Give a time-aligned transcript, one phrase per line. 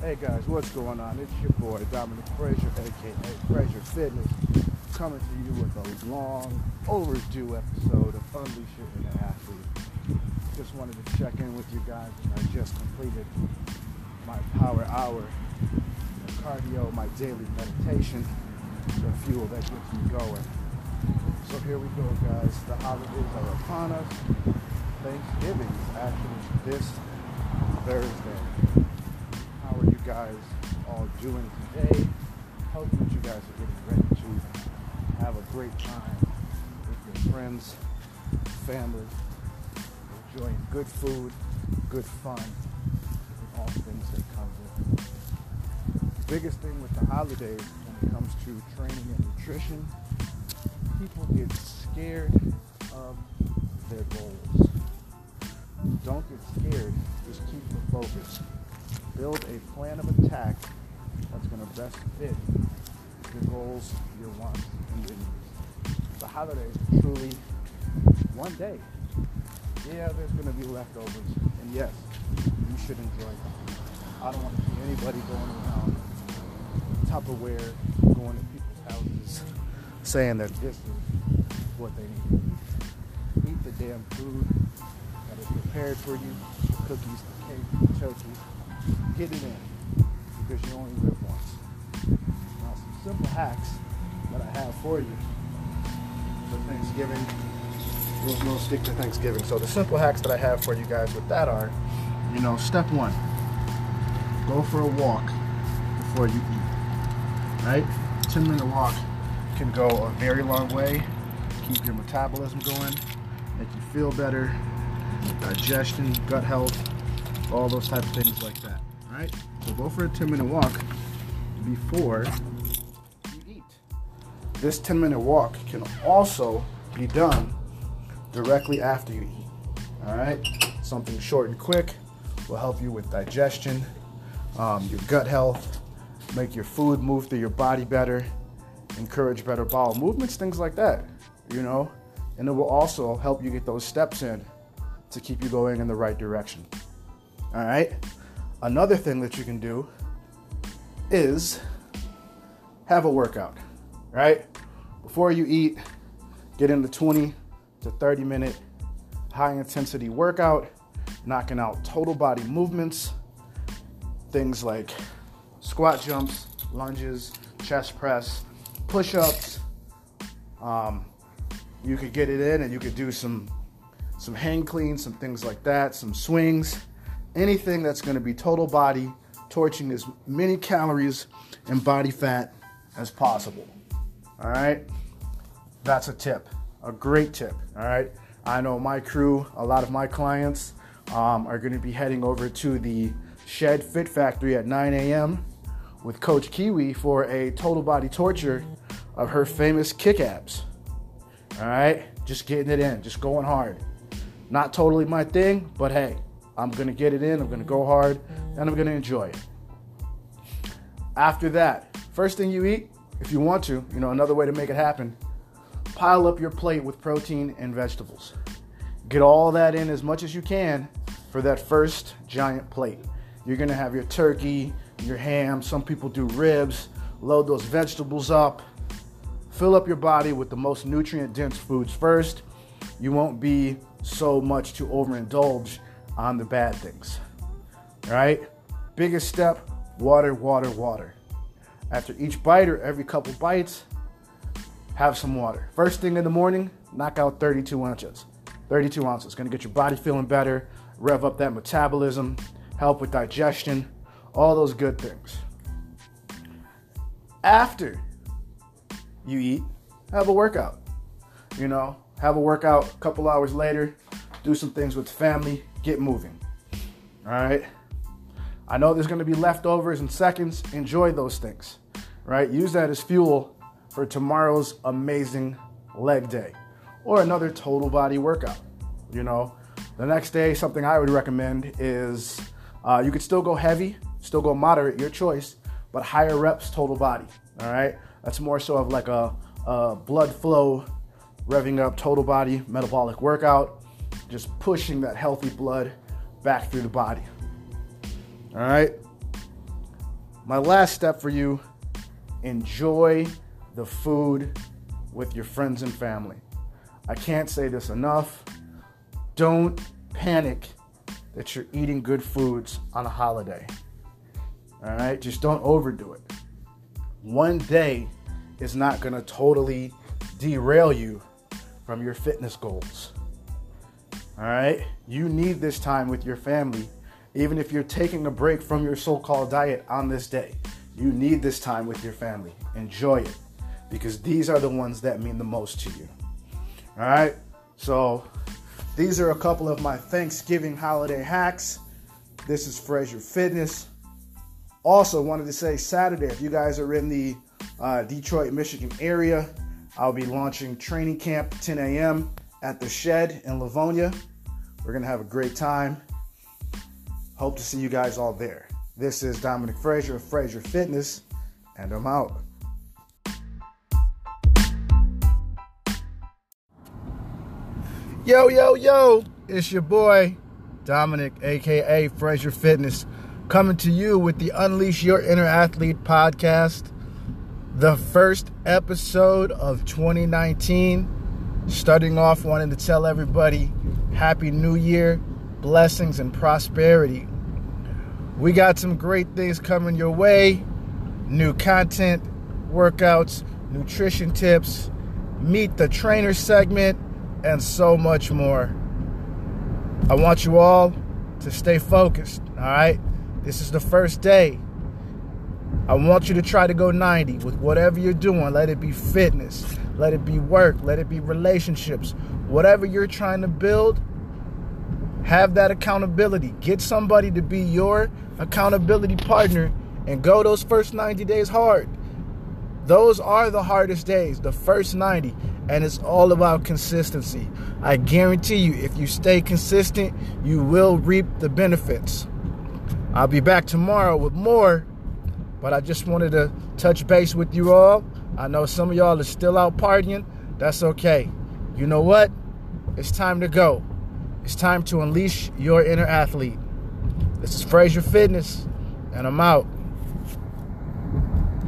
[0.00, 1.18] Hey guys, what's going on?
[1.18, 4.26] It's your boy Dominic Frazier, aka Frazier Fitness,
[4.94, 10.18] coming to you with a long overdue episode of Unleash Your Athlete.
[10.56, 13.26] Just wanted to check in with you guys I just completed
[14.26, 15.22] my power hour,
[15.60, 18.24] my cardio, my daily meditation,
[18.86, 20.44] the fuel that gets me going.
[21.50, 22.56] So here we go, guys.
[22.64, 24.12] The holidays are upon us.
[25.02, 26.90] Thanksgiving is actually this
[27.84, 28.69] Thursday.
[30.00, 30.34] Are guys
[30.88, 32.06] all doing today?
[32.72, 36.16] Hope that you guys are getting ready to have a great time
[36.88, 37.74] with your friends,
[38.66, 39.04] family,
[40.32, 41.32] enjoying good food,
[41.90, 46.26] good fun, and all things that come with it.
[46.26, 49.86] The biggest thing with the holidays when it comes to training and nutrition,
[50.98, 52.32] people get scared
[52.94, 53.18] of
[53.90, 54.70] their goals.
[56.04, 56.94] Don't get scared,
[57.26, 58.40] just keep the focus
[59.20, 60.56] build a plan of attack
[61.30, 62.34] that's going to best fit
[63.34, 66.20] your goals, your wants, and your needs.
[66.20, 67.30] The holidays are truly
[68.34, 68.78] one day.
[69.86, 71.92] Yeah, there's going to be leftovers, and yes,
[72.46, 73.52] you should enjoy them.
[74.22, 75.96] I don't want to see anybody going around
[77.04, 79.42] Tupperware, going to people's houses,
[80.02, 82.40] saying that this is what they need
[83.44, 83.50] eat.
[83.50, 84.46] Eat the damn food
[85.28, 86.34] that is prepared for you,
[86.66, 88.32] the cookies, the cake, the turkey,
[89.16, 89.56] get it in
[90.48, 92.18] because you only live once.
[92.62, 93.70] Now, some simple hacks
[94.32, 95.16] that I have for you
[96.50, 97.26] for Thanksgiving.
[98.24, 99.44] We'll, we'll stick to Thanksgiving.
[99.44, 101.70] So the simple hacks that I have for you guys with that are,
[102.34, 103.12] you know, step one,
[104.46, 105.24] go for a walk
[105.98, 107.64] before you eat.
[107.64, 107.84] Right?
[108.24, 108.94] 10 minute walk
[109.56, 111.02] can go a very long way,
[111.68, 112.94] keep your metabolism going,
[113.58, 114.54] make you feel better,
[115.40, 116.76] digestion, gut health,
[117.52, 118.80] all those type of things like that.
[119.10, 119.34] All right,
[119.66, 120.72] So go for a 10 minute walk
[121.64, 122.24] before
[123.46, 123.62] you eat.
[124.60, 126.64] This 10 minute walk can also
[126.94, 127.52] be done
[128.32, 129.76] directly after you eat.
[130.06, 130.38] All right?
[130.82, 131.94] Something short and quick
[132.48, 133.82] will help you with digestion,
[134.58, 135.80] um, your gut health,
[136.34, 138.24] make your food move through your body better,
[138.98, 141.04] encourage better bowel movements, things like that,
[141.52, 141.90] you know?
[142.38, 144.44] And it will also help you get those steps in
[145.10, 146.64] to keep you going in the right direction.
[147.54, 147.92] All right?
[148.62, 149.88] Another thing that you can do
[151.10, 151.60] is
[152.86, 153.56] have a workout,
[154.12, 154.46] right?
[155.02, 155.78] Before you eat,
[156.58, 157.34] get in the 20
[157.82, 158.58] to 30 minute
[159.32, 160.70] high intensity workout,
[161.26, 163.12] knocking out total body movements,
[164.30, 164.90] things like
[165.60, 167.32] squat jumps, lunges,
[167.64, 168.44] chest press,
[168.86, 169.60] push ups.
[170.60, 171.04] Um,
[171.82, 173.48] you could get it in and you could do some
[174.18, 176.78] some hang cleans, some things like that, some swings
[177.34, 179.12] anything that's going to be total body,
[179.48, 181.26] torching as many calories
[181.66, 182.54] and body fat
[182.96, 183.66] as possible.
[184.42, 184.82] All right?
[185.84, 186.48] That's a tip,
[186.82, 187.54] a great tip.
[187.76, 188.10] All right?
[188.44, 190.72] I know my crew, a lot of my clients
[191.12, 193.12] um, are going to be heading over to the
[193.46, 195.44] Shed Fit Factory at 9 a.m.
[196.04, 198.64] with Coach Kiwi for a total body torture
[199.16, 200.64] of her famous kick abs.
[201.60, 202.04] All right?
[202.24, 203.78] Just getting it in, just going hard.
[204.50, 206.16] Not totally my thing, but hey,
[206.56, 208.20] I'm going to get it in, I'm going to go hard,
[208.56, 209.38] and I'm going to enjoy it.
[211.16, 212.90] After that, first thing you eat,
[213.20, 215.16] if you want to, you know, another way to make it happen,
[215.94, 218.34] pile up your plate with protein and vegetables.
[219.08, 220.88] Get all that in as much as you can
[221.30, 222.98] for that first giant plate.
[223.44, 224.72] You're going to have your turkey,
[225.04, 226.88] your ham, some people do ribs,
[227.20, 228.62] load those vegetables up.
[229.50, 232.42] Fill up your body with the most nutrient dense foods first.
[232.98, 235.78] You won't be so much to overindulge
[236.16, 237.20] on the bad things.
[238.08, 238.42] Right?
[238.96, 241.14] Biggest step water, water, water.
[241.90, 243.84] After each bite or every couple bites,
[244.94, 245.68] have some water.
[245.74, 248.26] First thing in the morning, knock out 32 ounces.
[248.68, 249.34] 32 ounces.
[249.34, 250.68] Gonna get your body feeling better,
[250.98, 252.36] rev up that metabolism,
[252.78, 253.88] help with digestion,
[254.34, 255.38] all those good things.
[257.42, 258.00] After
[259.26, 259.62] you eat,
[260.12, 260.80] have a workout.
[261.58, 263.96] You know, have a workout a couple hours later,
[264.42, 266.38] do some things with family, get moving.
[267.26, 267.64] All right.
[268.68, 270.62] I know there's going to be leftovers in seconds.
[270.72, 271.78] Enjoy those things,
[272.24, 272.48] right?
[272.48, 273.56] Use that as fuel
[273.90, 275.56] for tomorrow's amazing
[275.96, 276.52] leg day
[277.04, 278.58] or another total body workout.
[279.12, 279.54] You know,
[279.98, 282.40] the next day, something I would recommend is
[282.84, 285.56] uh, you could still go heavy, still go moderate, your choice,
[285.92, 287.26] but higher reps total body.
[287.60, 287.96] All right.
[288.22, 289.34] That's more so of like a,
[289.66, 290.84] a blood flow,
[291.48, 293.79] revving up total body metabolic workout
[294.30, 295.92] just pushing that healthy blood
[296.42, 297.22] back through the body.
[298.54, 298.92] All right.
[300.46, 301.60] My last step for you
[302.42, 303.26] enjoy
[303.74, 304.58] the food
[305.12, 306.36] with your friends and family.
[307.08, 308.44] I can't say this enough.
[309.34, 309.80] Don't
[310.14, 310.68] panic
[311.34, 313.66] that you're eating good foods on a holiday.
[314.84, 316.20] All right, just don't overdo it.
[317.22, 318.08] One day
[318.60, 319.92] is not going to totally
[320.38, 321.20] derail you
[321.84, 323.12] from your fitness goals.
[324.40, 326.88] All right, you need this time with your family,
[327.34, 330.54] even if you're taking a break from your so called diet on this day.
[330.96, 332.54] You need this time with your family.
[332.74, 333.36] Enjoy it
[333.90, 336.08] because these are the ones that mean the most to you.
[336.96, 337.34] All right,
[337.76, 338.24] so
[338.96, 341.78] these are a couple of my Thanksgiving holiday hacks.
[342.46, 343.88] This is Frazier Fitness.
[344.84, 347.36] Also, wanted to say Saturday, if you guys are in the
[347.78, 349.50] uh, Detroit, Michigan area,
[349.98, 352.30] I'll be launching training camp 10 a.m.
[352.62, 354.12] at the Shed in Livonia.
[354.84, 356.00] We're gonna have a great time.
[357.36, 358.68] Hope to see you guys all there.
[358.96, 361.22] This is Dominic Frazier of Frazier Fitness,
[361.76, 362.42] and I'm out.
[368.26, 370.36] Yo, yo, yo, it's your boy,
[370.84, 373.06] Dominic, aka Frazier Fitness,
[373.48, 376.92] coming to you with the Unleash Your Inner Athlete podcast,
[377.74, 381.19] the first episode of 2019.
[381.70, 383.72] Starting off, wanting to tell everybody
[384.12, 385.18] Happy New Year,
[385.60, 387.28] blessings, and prosperity.
[388.38, 390.64] We got some great things coming your way
[391.28, 392.24] new content,
[392.72, 394.90] workouts, nutrition tips,
[395.38, 396.98] meet the trainer segment
[397.44, 398.74] and so much more.
[400.08, 400.92] I want you all
[401.38, 402.98] to stay focused, all right?
[403.44, 404.58] This is the first day.
[405.90, 408.52] I want you to try to go 90 with whatever you're doing.
[408.52, 409.66] Let it be fitness,
[409.96, 412.12] let it be work, let it be relationships.
[412.46, 414.00] Whatever you're trying to build,
[415.24, 416.54] have that accountability.
[416.60, 418.08] Get somebody to be your
[418.38, 419.72] accountability partner
[420.06, 421.88] and go those first 90 days hard.
[422.86, 425.34] Those are the hardest days, the first 90,
[425.68, 427.48] and it's all about consistency.
[427.82, 430.14] I guarantee you, if you stay consistent,
[430.44, 432.28] you will reap the benefits.
[433.12, 434.86] I'll be back tomorrow with more,
[435.60, 438.04] but I just wanted to touch base with you all.
[438.38, 440.24] I know some of y'all are still out partying.
[440.58, 441.30] That's okay.
[441.76, 442.30] You know what?
[442.96, 443.82] It's time to go.
[444.44, 446.58] It's time to unleash your inner athlete.
[447.40, 448.66] This is Frazier Fitness,
[449.14, 449.66] and I'm out.